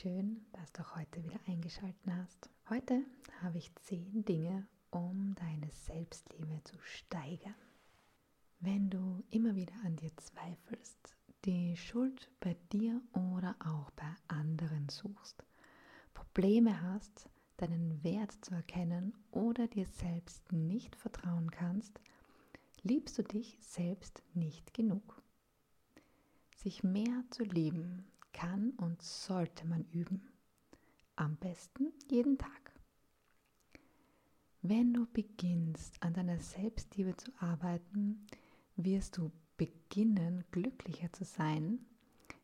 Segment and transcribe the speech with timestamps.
[0.00, 2.48] Schön, dass du heute wieder eingeschaltet hast.
[2.70, 3.02] Heute
[3.42, 7.56] habe ich zehn Dinge, um deine Selbstliebe zu steigern.
[8.60, 14.88] Wenn du immer wieder an dir zweifelst, die Schuld bei dir oder auch bei anderen
[14.88, 15.42] suchst,
[16.14, 21.98] Probleme hast, deinen Wert zu erkennen oder dir selbst nicht vertrauen kannst,
[22.84, 25.20] liebst du dich selbst nicht genug.
[26.54, 30.28] Sich mehr zu lieben kann und sollte man üben.
[31.16, 32.72] Am besten jeden Tag.
[34.62, 38.26] Wenn du beginnst, an deiner Selbstliebe zu arbeiten,
[38.76, 41.86] wirst du beginnen, glücklicher zu sein,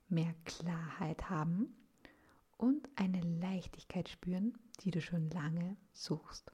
[0.08, 1.74] mehr Klarheit haben
[2.56, 6.53] und eine Leichtigkeit spüren, die du schon lange suchst.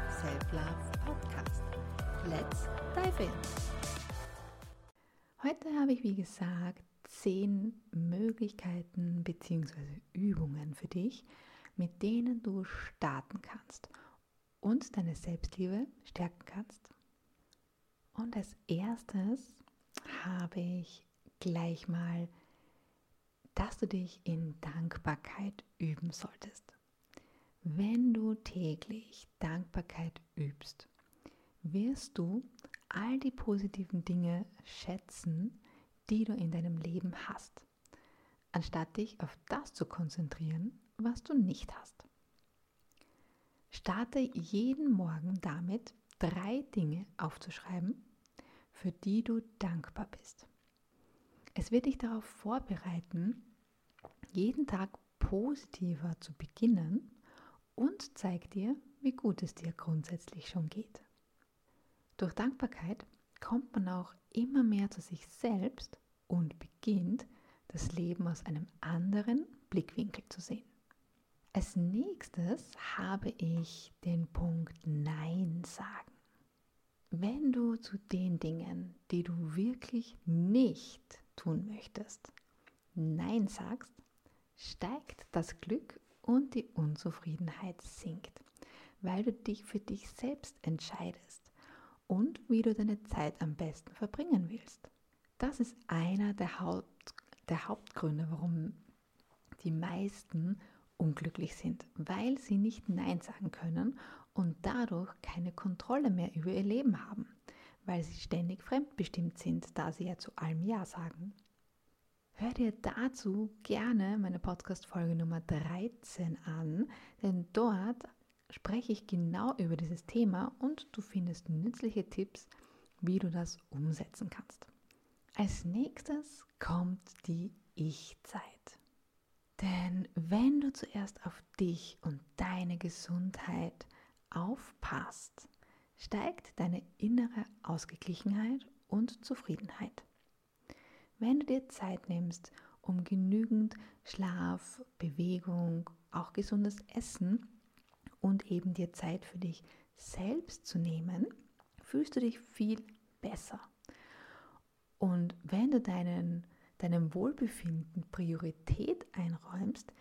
[0.21, 1.63] Self-Love Podcast.
[2.27, 3.31] Let's dive in!
[5.41, 9.81] Heute habe ich, wie gesagt, zehn Möglichkeiten bzw.
[10.13, 11.25] Übungen für dich,
[11.75, 13.89] mit denen du starten kannst
[14.59, 16.87] und deine Selbstliebe stärken kannst.
[18.13, 19.55] Und als erstes
[20.23, 21.03] habe ich
[21.39, 22.29] gleich mal,
[23.55, 26.71] dass du dich in Dankbarkeit üben solltest.
[27.63, 30.89] Wenn du täglich Dankbarkeit übst,
[31.61, 32.43] wirst du
[32.89, 35.59] all die positiven Dinge schätzen,
[36.09, 37.61] die du in deinem Leben hast,
[38.51, 42.03] anstatt dich auf das zu konzentrieren, was du nicht hast.
[43.69, 48.03] Starte jeden Morgen damit, drei Dinge aufzuschreiben,
[48.73, 50.47] für die du dankbar bist.
[51.53, 53.43] Es wird dich darauf vorbereiten,
[54.31, 54.89] jeden Tag
[55.19, 57.20] positiver zu beginnen
[57.75, 61.01] und zeigt dir, wie gut es dir grundsätzlich schon geht.
[62.17, 63.05] Durch Dankbarkeit
[63.39, 67.25] kommt man auch immer mehr zu sich selbst und beginnt,
[67.67, 70.65] das Leben aus einem anderen Blickwinkel zu sehen.
[71.53, 72.63] Als nächstes
[72.97, 76.11] habe ich den Punkt Nein sagen.
[77.09, 82.31] Wenn du zu den Dingen, die du wirklich nicht tun möchtest,
[82.93, 83.93] Nein sagst,
[84.55, 88.39] steigt das Glück und die Unzufriedenheit sinkt,
[89.01, 91.51] weil du dich für dich selbst entscheidest
[92.07, 94.89] und wie du deine Zeit am besten verbringen willst.
[95.37, 97.15] Das ist einer der, Haupt,
[97.49, 98.73] der Hauptgründe, warum
[99.63, 100.59] die meisten
[100.97, 103.99] unglücklich sind, weil sie nicht Nein sagen können
[104.33, 107.27] und dadurch keine Kontrolle mehr über ihr Leben haben,
[107.85, 111.33] weil sie ständig fremdbestimmt sind, da sie ja zu allem Ja sagen.
[112.41, 116.89] Hör dir dazu gerne meine Podcast-Folge Nummer 13 an,
[117.21, 118.03] denn dort
[118.49, 122.49] spreche ich genau über dieses Thema und du findest nützliche Tipps,
[122.99, 124.65] wie du das umsetzen kannst.
[125.35, 128.79] Als nächstes kommt die Ich-Zeit.
[129.61, 133.85] Denn wenn du zuerst auf dich und deine Gesundheit
[134.31, 135.47] aufpasst,
[135.95, 140.03] steigt deine innere Ausgeglichenheit und Zufriedenheit.
[141.21, 142.51] Wenn du dir Zeit nimmst,
[142.81, 147.47] um genügend Schlaf, Bewegung, auch gesundes Essen
[148.21, 149.63] und eben dir Zeit für dich
[149.97, 151.27] selbst zu nehmen,
[151.83, 152.81] fühlst du dich viel
[153.21, 153.59] besser.
[154.97, 156.47] Und wenn du deinen,
[156.79, 159.93] deinem Wohlbefinden Priorität einräumst,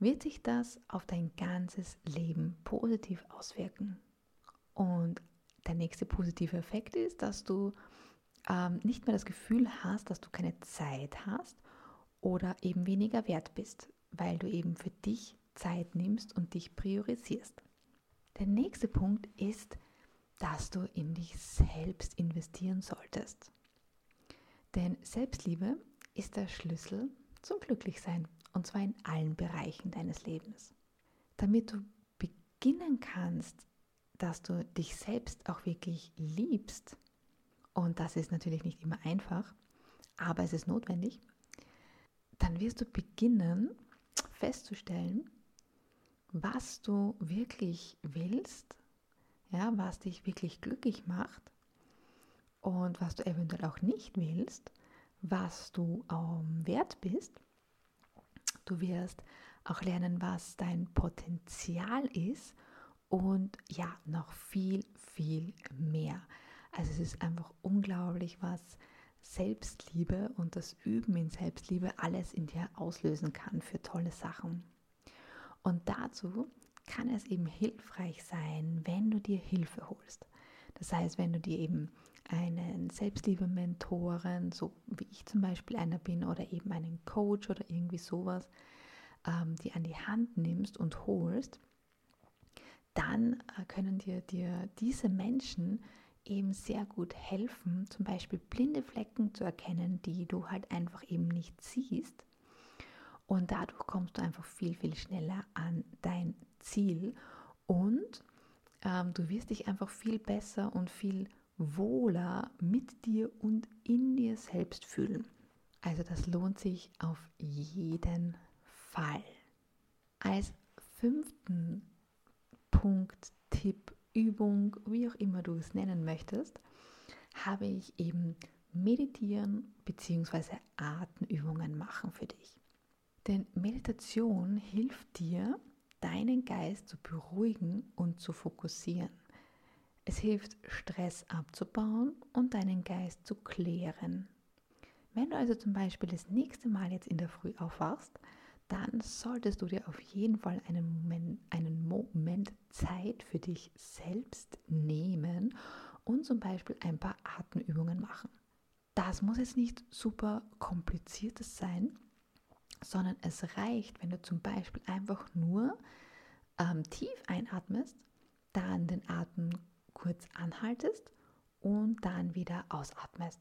[0.00, 4.00] wird sich das auf dein ganzes Leben positiv auswirken.
[4.74, 5.22] Und
[5.68, 7.72] der nächste positive Effekt ist, dass du
[8.48, 11.56] ähm, nicht mehr das Gefühl hast, dass du keine Zeit hast
[12.20, 17.62] oder eben weniger wert bist, weil du eben für dich Zeit nimmst und dich priorisierst.
[18.38, 19.78] Der nächste Punkt ist,
[20.38, 23.50] dass du in dich selbst investieren solltest.
[24.74, 25.78] Denn Selbstliebe
[26.14, 27.08] ist der Schlüssel
[27.40, 30.74] zum Glücklichsein und zwar in allen Bereichen deines Lebens.
[31.38, 31.84] Damit du
[32.18, 33.66] beginnen kannst,
[34.18, 36.96] dass du dich selbst auch wirklich liebst,
[37.76, 39.54] und das ist natürlich nicht immer einfach,
[40.16, 41.20] aber es ist notwendig,
[42.38, 43.70] dann wirst du beginnen
[44.32, 45.30] festzustellen,
[46.32, 48.76] was du wirklich willst,
[49.50, 51.42] ja, was dich wirklich glücklich macht
[52.60, 54.70] und was du eventuell auch nicht willst,
[55.22, 57.40] was du ähm, wert bist
[58.66, 59.22] Du wirst
[59.64, 62.54] auch lernen, was dein Potenzial ist
[63.08, 64.84] und ja, noch viel,
[65.14, 66.20] viel mehr.
[66.76, 68.60] Also es ist einfach unglaublich, was
[69.22, 74.62] Selbstliebe und das Üben in Selbstliebe alles in dir auslösen kann für tolle Sachen.
[75.62, 76.46] Und dazu
[76.86, 80.26] kann es eben hilfreich sein, wenn du dir Hilfe holst.
[80.74, 81.90] Das heißt, wenn du dir eben
[82.28, 87.98] einen Selbstliebe-Mentoren, so wie ich zum Beispiel einer bin, oder eben einen Coach oder irgendwie
[87.98, 88.46] sowas,
[89.26, 91.58] ähm, die an die Hand nimmst und holst,
[92.92, 95.82] dann äh, können dir, dir diese Menschen
[96.26, 101.28] eben sehr gut helfen, zum Beispiel blinde Flecken zu erkennen, die du halt einfach eben
[101.28, 102.24] nicht siehst.
[103.26, 107.14] Und dadurch kommst du einfach viel, viel schneller an dein Ziel
[107.66, 108.24] und
[108.82, 111.28] ähm, du wirst dich einfach viel besser und viel
[111.58, 115.26] wohler mit dir und in dir selbst fühlen.
[115.80, 118.36] Also das lohnt sich auf jeden
[118.90, 119.24] Fall.
[120.20, 120.52] Als
[120.98, 121.82] fünften
[122.70, 126.58] Punkt, Tipp, Übung, wie auch immer du es nennen möchtest,
[127.34, 128.36] habe ich eben
[128.72, 130.56] Meditieren bzw.
[130.76, 132.56] Atemübungen machen für dich.
[133.26, 135.58] Denn Meditation hilft dir,
[136.00, 139.10] deinen Geist zu beruhigen und zu fokussieren.
[140.04, 144.28] Es hilft, Stress abzubauen und deinen Geist zu klären.
[145.14, 148.20] Wenn du also zum Beispiel das nächste Mal jetzt in der Früh aufwachst,
[148.68, 154.58] dann solltest du dir auf jeden Fall einen Moment, einen Moment Zeit für dich selbst
[154.66, 155.54] nehmen
[156.04, 158.30] und zum Beispiel ein paar Atemübungen machen.
[158.94, 161.98] Das muss jetzt nicht super kompliziertes sein,
[162.82, 165.76] sondern es reicht, wenn du zum Beispiel einfach nur
[166.58, 167.96] ähm, tief einatmest,
[168.52, 169.50] dann den Atem
[169.92, 171.10] kurz anhaltest
[171.60, 173.40] und dann wieder ausatmest.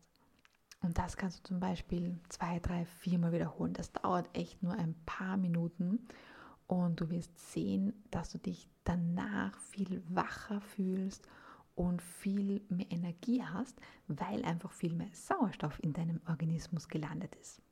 [0.86, 3.74] Und das kannst du zum Beispiel zwei, drei, viermal wiederholen.
[3.74, 6.08] Das dauert echt nur ein paar Minuten
[6.68, 11.28] und du wirst sehen, dass du dich danach viel wacher fühlst
[11.74, 17.64] und viel mehr Energie hast, weil einfach viel mehr Sauerstoff in deinem Organismus gelandet ist.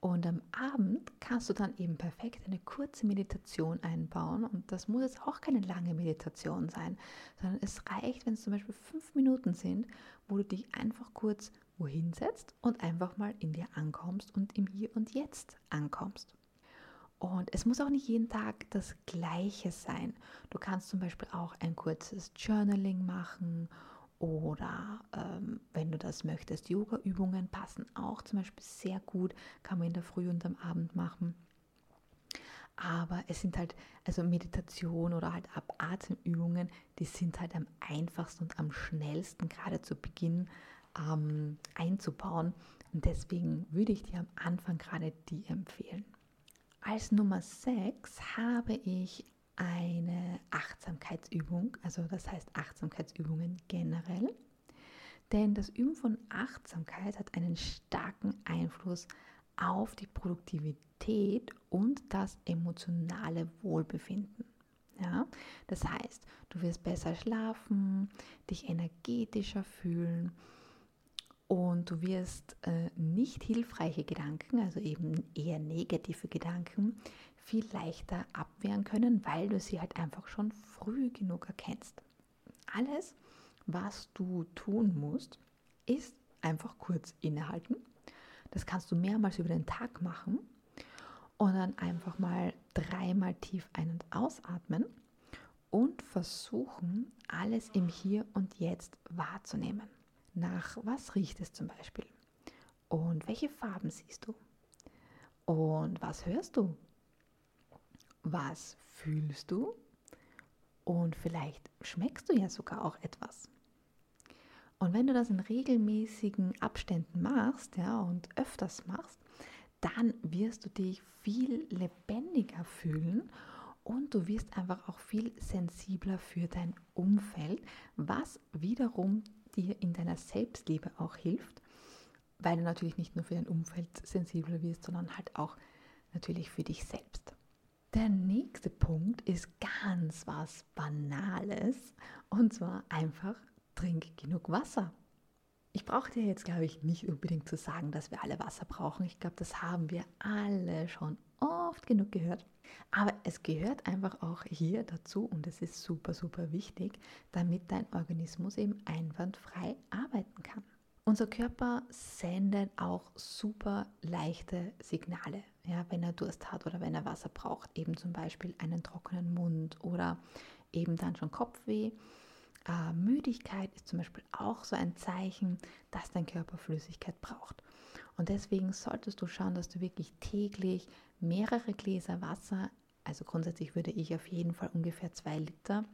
[0.00, 4.44] Und am Abend kannst du dann eben perfekt eine kurze Meditation einbauen.
[4.44, 6.96] Und das muss jetzt auch keine lange Meditation sein,
[7.40, 9.88] sondern es reicht, wenn es zum Beispiel fünf Minuten sind,
[10.28, 14.68] wo du dich einfach kurz wohin setzt und einfach mal in dir ankommst und im
[14.68, 16.32] Hier und Jetzt ankommst.
[17.18, 20.14] Und es muss auch nicht jeden Tag das Gleiche sein.
[20.50, 23.68] Du kannst zum Beispiel auch ein kurzes Journaling machen
[24.18, 29.88] oder ähm, wenn du das möchtest, Yoga-Übungen passen auch zum Beispiel sehr gut, kann man
[29.88, 31.34] in der Früh und am Abend machen.
[32.76, 33.74] Aber es sind halt,
[34.04, 35.48] also Meditation oder halt
[35.78, 40.48] Atemübungen, die sind halt am einfachsten und am schnellsten gerade zu Beginn
[40.96, 42.54] ähm, einzubauen.
[42.92, 46.04] Und deswegen würde ich dir am Anfang gerade die empfehlen.
[46.80, 49.24] Als Nummer 6 habe ich
[49.58, 54.32] eine Achtsamkeitsübung, also das heißt Achtsamkeitsübungen generell.
[55.32, 59.08] Denn das Üben von Achtsamkeit hat einen starken Einfluss
[59.56, 64.44] auf die Produktivität und das emotionale Wohlbefinden.
[65.00, 65.26] Ja?
[65.66, 68.08] Das heißt, du wirst besser schlafen,
[68.48, 70.32] dich energetischer fühlen
[71.48, 77.00] und du wirst äh, nicht hilfreiche Gedanken, also eben eher negative Gedanken,
[77.48, 82.02] viel leichter abwehren können, weil du sie halt einfach schon früh genug erkennst.
[82.74, 83.14] Alles,
[83.66, 85.38] was du tun musst,
[85.86, 87.76] ist einfach kurz innehalten.
[88.50, 90.40] Das kannst du mehrmals über den Tag machen
[91.38, 94.84] und dann einfach mal dreimal tief ein- und ausatmen
[95.70, 99.88] und versuchen, alles im Hier und Jetzt wahrzunehmen.
[100.34, 102.06] Nach was riecht es zum Beispiel?
[102.88, 104.34] Und welche Farben siehst du?
[105.46, 106.76] Und was hörst du?
[108.32, 109.74] Was fühlst du
[110.84, 113.48] und vielleicht schmeckst du ja sogar auch etwas.
[114.78, 119.18] Und wenn du das in regelmäßigen Abständen machst, ja, und öfters machst,
[119.80, 123.30] dann wirst du dich viel lebendiger fühlen
[123.84, 127.62] und du wirst einfach auch viel sensibler für dein Umfeld,
[127.96, 129.24] was wiederum
[129.56, 131.62] dir in deiner Selbstliebe auch hilft,
[132.38, 135.56] weil du natürlich nicht nur für dein Umfeld sensibler wirst, sondern halt auch
[136.12, 137.34] natürlich für dich selbst.
[137.94, 141.94] Der nächste Punkt ist ganz was Banales
[142.28, 143.34] und zwar einfach
[143.74, 144.92] trink genug Wasser.
[145.72, 149.06] Ich brauche dir jetzt, glaube ich, nicht unbedingt zu sagen, dass wir alle Wasser brauchen.
[149.06, 152.44] Ich glaube, das haben wir alle schon oft genug gehört.
[152.90, 156.98] Aber es gehört einfach auch hier dazu und es ist super, super wichtig,
[157.32, 160.62] damit dein Organismus eben einwandfrei arbeiten kann.
[161.08, 167.06] Unser Körper sendet auch super leichte Signale, ja, wenn er Durst hat oder wenn er
[167.06, 170.18] Wasser braucht, eben zum Beispiel einen trockenen Mund oder
[170.70, 171.92] eben dann schon Kopfweh.
[172.66, 175.56] Äh, Müdigkeit ist zum Beispiel auch so ein Zeichen,
[175.92, 177.62] dass dein Körper Flüssigkeit braucht.
[178.18, 180.88] Und deswegen solltest du schauen, dass du wirklich täglich
[181.20, 182.70] mehrere Gläser Wasser,
[183.04, 185.86] also grundsätzlich würde ich auf jeden Fall ungefähr zwei Liter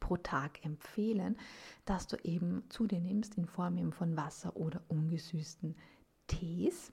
[0.00, 1.36] pro Tag empfehlen,
[1.84, 5.76] dass du eben zu dir nimmst in Form von Wasser oder ungesüßten
[6.26, 6.92] Tees,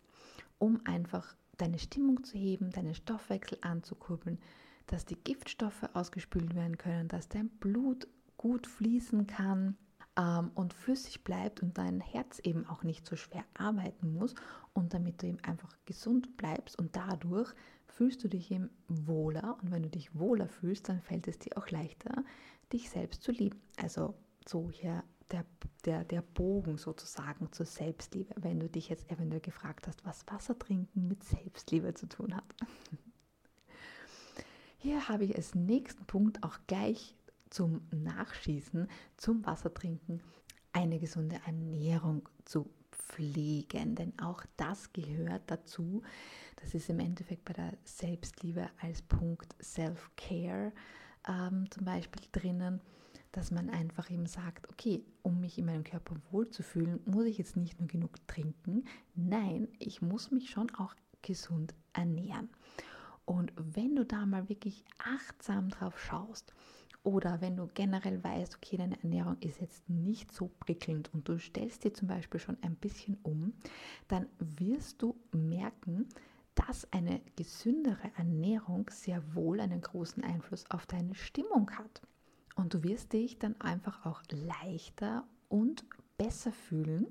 [0.58, 4.40] um einfach deine Stimmung zu heben, deinen Stoffwechsel anzukurbeln,
[4.88, 9.78] dass die Giftstoffe ausgespült werden können, dass dein Blut gut fließen kann
[10.18, 14.34] ähm, und flüssig bleibt und dein Herz eben auch nicht so schwer arbeiten muss
[14.74, 17.54] und damit du eben einfach gesund bleibst und dadurch
[17.90, 21.58] fühlst du dich eben wohler und wenn du dich wohler fühlst, dann fällt es dir
[21.58, 22.24] auch leichter,
[22.72, 23.60] dich selbst zu lieben.
[23.78, 24.16] Also
[24.48, 25.46] so hier der,
[25.86, 30.58] der, der Bogen sozusagen zur Selbstliebe, wenn du dich jetzt eventuell gefragt hast, was Wasser
[30.58, 32.46] trinken mit Selbstliebe zu tun hat.
[34.78, 37.16] Hier habe ich als nächsten Punkt auch gleich
[37.50, 40.22] zum Nachschießen, zum Wassertrinken,
[40.72, 42.70] eine gesunde Ernährung zu
[43.10, 43.96] pflegen.
[43.96, 46.02] Denn auch das gehört dazu.
[46.62, 50.72] Das ist im Endeffekt bei der Selbstliebe als Punkt Self-Care
[51.28, 52.82] ähm, zum Beispiel drinnen,
[53.32, 57.58] dass man einfach eben sagt, okay, um mich in meinem Körper wohlzufühlen, muss ich jetzt
[57.58, 58.86] nicht nur genug trinken,
[59.16, 62.50] nein, ich muss mich schon auch gesund ernähren.
[63.26, 66.54] Und wenn du da mal wirklich achtsam drauf schaust
[67.04, 71.38] oder wenn du generell weißt, okay, deine Ernährung ist jetzt nicht so prickelnd und du
[71.38, 73.54] stellst dir zum Beispiel schon ein bisschen um,
[74.08, 76.08] dann wirst du merken,
[76.56, 82.02] dass eine gesündere Ernährung sehr wohl einen großen Einfluss auf deine Stimmung hat.
[82.56, 85.86] Und du wirst dich dann einfach auch leichter und
[86.18, 87.08] besser fühlen,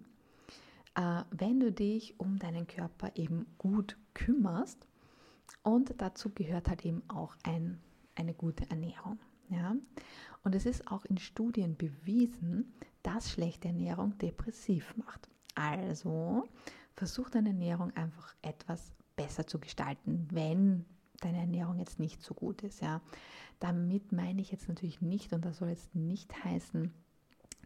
[0.95, 4.87] äh, wenn du dich um deinen Körper eben gut kümmerst.
[5.63, 7.81] Und dazu gehört halt eben auch ein,
[8.15, 9.19] eine gute Ernährung.
[9.51, 9.75] Ja?
[10.45, 15.29] Und es ist auch in Studien bewiesen, dass schlechte Ernährung depressiv macht.
[15.55, 16.49] Also
[16.95, 20.85] versuch deine Ernährung einfach etwas besser zu gestalten, wenn
[21.21, 22.81] deine Ernährung jetzt nicht so gut ist.
[22.81, 23.01] Ja.
[23.61, 26.95] Damit meine ich jetzt natürlich nicht, und das soll jetzt nicht heißen,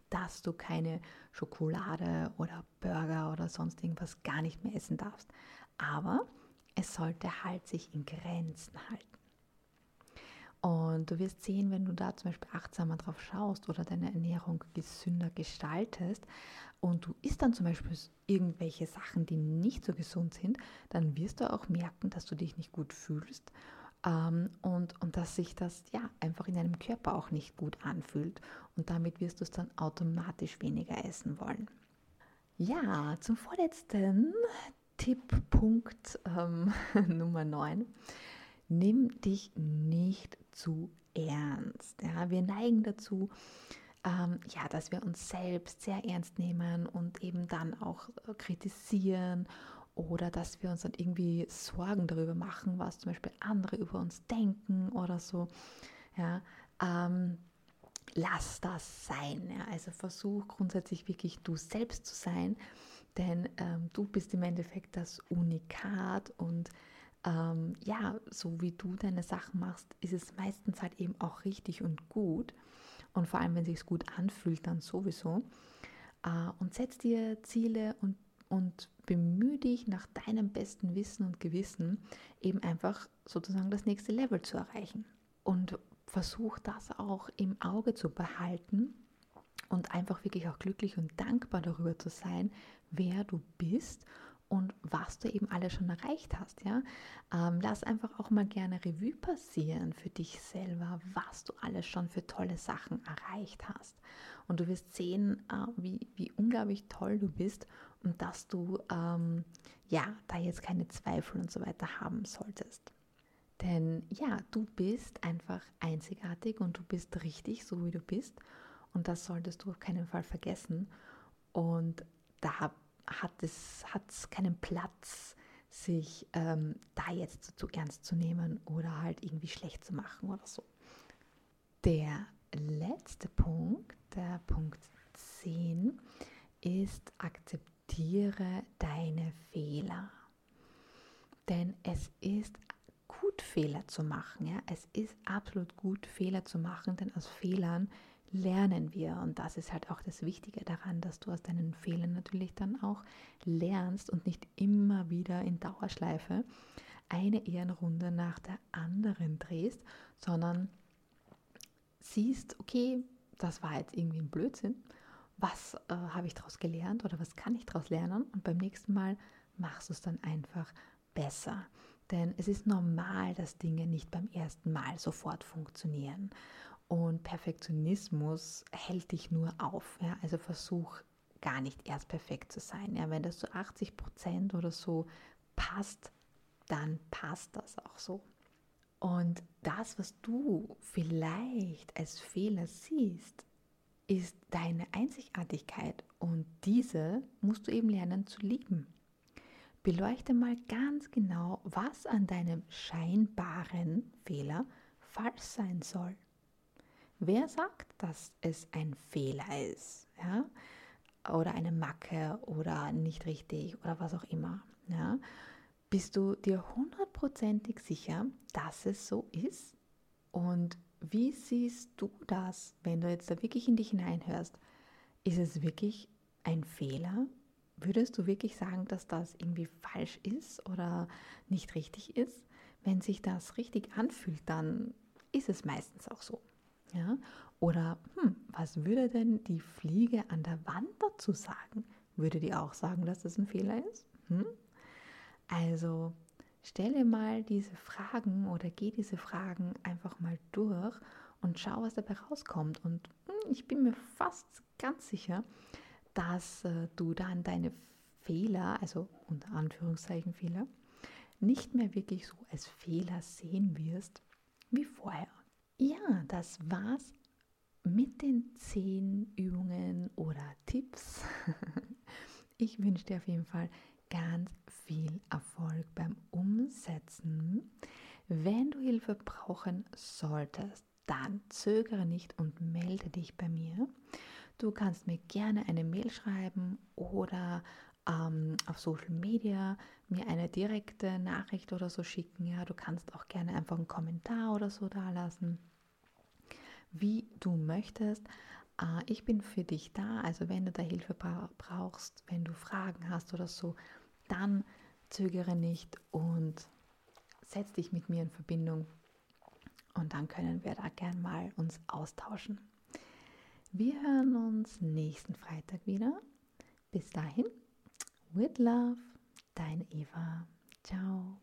[0.09, 1.01] dass du keine
[1.33, 5.33] Schokolade oder Burger oder sonst irgendwas gar nicht mehr essen darfst.
[5.79, 6.27] Aber
[6.75, 9.12] es sollte halt sich in Grenzen halten.
[10.63, 14.63] Und du wirst sehen, wenn du da zum Beispiel achtsamer drauf schaust oder deine Ernährung
[14.75, 16.25] gesünder gestaltest
[16.81, 21.41] und du isst dann zum Beispiel irgendwelche Sachen, die nicht so gesund sind, dann wirst
[21.41, 23.51] du auch merken, dass du dich nicht gut fühlst
[24.07, 28.41] ähm, und, und dass sich das ja einfach in deinem Körper auch nicht gut anfühlt.
[28.77, 31.69] Und damit wirst du es dann automatisch weniger essen wollen.
[32.57, 34.33] Ja, zum vorletzten
[34.97, 36.73] Tipppunkt ähm,
[37.09, 37.85] Nummer 9
[38.69, 42.03] nimm dich nicht zu ernst.
[42.03, 43.29] Ja, wir neigen dazu,
[44.05, 49.47] ähm, ja, dass wir uns selbst sehr ernst nehmen und eben dann auch äh, kritisieren
[49.95, 54.27] oder dass wir uns dann irgendwie Sorgen darüber machen, was zum Beispiel andere über uns
[54.27, 55.49] denken oder so.
[56.17, 56.43] Ja,
[56.83, 57.39] ähm,
[58.15, 59.51] lass das sein.
[59.51, 59.67] Ja.
[59.71, 62.57] Also versuch grundsätzlich wirklich du selbst zu sein,
[63.19, 66.71] denn ähm, du bist im Endeffekt das Unikat und
[67.25, 71.83] ähm, ja, so wie du deine Sachen machst, ist es meistens halt eben auch richtig
[71.83, 72.55] und gut.
[73.15, 75.43] Und vor allem, wenn es sich gut anfühlt, dann sowieso.
[76.25, 78.17] Äh, und setz dir Ziele und,
[78.49, 82.03] und bemühe dich nach deinem besten Wissen und Gewissen
[82.41, 85.05] eben einfach sozusagen das nächste Level zu erreichen.
[85.45, 88.95] Und versuch das auch im Auge zu behalten
[89.69, 92.53] und einfach wirklich auch glücklich und dankbar darüber zu sein,
[92.91, 94.05] wer du bist
[94.53, 96.63] und was du eben alles schon erreicht hast.
[96.63, 96.83] Ja?
[97.33, 102.11] Ähm, lass einfach auch mal gerne Revue passieren für dich selber, was du alles schon
[102.11, 103.97] für tolle Sachen erreicht hast.
[104.49, 107.67] Und du wirst sehen, äh, wie, wie unglaublich toll du bist
[108.03, 109.47] und dass du ähm,
[109.89, 112.93] ja da jetzt keine Zweifel und so weiter haben solltest.
[113.63, 118.39] Denn ja, du bist einfach einzigartig und du bist richtig, so wie du bist.
[118.93, 120.91] Und das solltest du auf keinen Fall vergessen.
[121.53, 122.05] Und
[122.43, 122.75] da
[123.21, 125.37] hat es hat keinen Platz,
[125.71, 130.31] sich ähm, da jetzt zu, zu ernst zu nehmen oder halt irgendwie schlecht zu machen
[130.31, 130.65] oder so.
[131.85, 136.01] Der letzte Punkt, der Punkt 10,
[136.61, 140.11] ist akzeptiere deine Fehler.
[141.49, 142.57] Denn es ist
[143.09, 144.47] gut, Fehler zu machen.
[144.47, 144.63] Ja?
[144.67, 147.91] Es ist absolut gut, Fehler zu machen, denn aus Fehlern
[148.33, 149.19] lernen wir.
[149.23, 152.83] Und das ist halt auch das Wichtige daran, dass du aus deinen Fehlern natürlich dann
[152.83, 153.03] auch
[153.45, 156.45] lernst und nicht immer wieder in Dauerschleife
[157.09, 159.81] eine Ehrenrunde nach der anderen drehst,
[160.19, 160.69] sondern
[162.01, 163.05] siehst, okay,
[163.39, 164.77] das war jetzt irgendwie ein Blödsinn.
[165.37, 168.23] Was äh, habe ich daraus gelernt oder was kann ich daraus lernen?
[168.33, 169.17] Und beim nächsten Mal
[169.59, 170.73] machst du es dann einfach
[171.15, 171.67] besser.
[172.11, 176.31] Denn es ist normal, dass Dinge nicht beim ersten Mal sofort funktionieren.
[176.89, 179.99] Und Perfektionismus hält dich nur auf.
[180.01, 180.17] Ja?
[180.23, 181.01] Also versuch
[181.41, 182.97] gar nicht erst perfekt zu sein.
[182.97, 183.09] Ja?
[183.11, 185.07] Wenn das so 80 Prozent oder so
[185.57, 186.13] passt,
[186.69, 188.23] dann passt das auch so.
[188.99, 193.45] Und das, was du vielleicht als Fehler siehst,
[194.07, 198.87] ist deine Einzigartigkeit und diese musst du eben lernen zu lieben.
[199.83, 204.67] Beleuchte mal ganz genau, was an deinem scheinbaren Fehler
[205.01, 206.15] falsch sein soll.
[207.25, 210.09] Wer sagt, dass es ein Fehler ist?
[210.19, 210.45] Ja?
[211.33, 214.63] Oder eine Macke oder nicht richtig oder was auch immer.
[214.89, 215.19] Ja?
[215.89, 219.77] Bist du dir hundertprozentig sicher, dass es so ist?
[220.33, 224.59] Und wie siehst du das, wenn du jetzt da wirklich in dich hineinhörst?
[225.25, 226.09] Ist es wirklich
[226.43, 227.27] ein Fehler
[227.85, 231.09] Würdest du wirklich sagen, dass das irgendwie falsch ist oder
[231.49, 232.47] nicht richtig ist?
[232.85, 234.95] Wenn sich das richtig anfühlt, dann
[235.33, 236.41] ist es meistens auch so.
[236.93, 237.19] Ja?
[237.61, 241.85] Oder hm, was würde denn die Fliege an der Wand dazu sagen?
[242.17, 244.07] Würde die auch sagen, dass das ein Fehler ist?
[244.29, 244.47] Hm?
[245.49, 246.13] Also
[246.63, 250.97] stelle mal diese Fragen oder geh diese Fragen einfach mal durch
[251.41, 252.85] und schau, was dabei rauskommt.
[252.85, 254.47] Und hm, ich bin mir fast
[254.79, 255.45] ganz sicher,
[256.15, 257.73] dass äh, du dann deine
[258.21, 260.67] Fehler, also unter Anführungszeichen Fehler,
[261.41, 264.23] nicht mehr wirklich so als Fehler sehen wirst
[264.71, 265.29] wie vorher.
[265.79, 267.15] Ja, das war's
[267.85, 271.23] mit den zehn Übungen oder Tipps.
[272.59, 273.69] Ich wünsche dir auf jeden Fall
[274.09, 274.49] ganz
[274.87, 277.73] viel Erfolg beim Umsetzen.
[278.29, 283.89] Wenn du Hilfe brauchen solltest, dann zögere nicht und melde dich bei mir.
[284.59, 287.65] Du kannst mir gerne eine Mail schreiben oder
[288.09, 289.77] ähm, auf Social Media
[290.09, 292.47] mir eine direkte Nachricht oder so schicken.
[292.47, 295.59] Ja, du kannst auch gerne einfach einen Kommentar oder so da lassen,
[296.93, 298.27] wie du möchtest.
[298.81, 300.21] Äh, ich bin für dich da.
[300.21, 303.77] Also wenn du da Hilfe bra brauchst, wenn du Fragen hast oder so,
[304.29, 304.65] dann
[305.11, 306.67] zögere nicht und
[307.47, 308.87] setz dich mit mir in Verbindung.
[309.95, 312.61] Und dann können wir da gern mal uns austauschen.
[313.73, 316.21] Wir hören uns nächsten Freitag wieder.
[316.91, 317.47] Bis dahin,
[318.35, 318.97] with love,
[319.55, 320.47] deine Eva.
[320.83, 321.39] Ciao.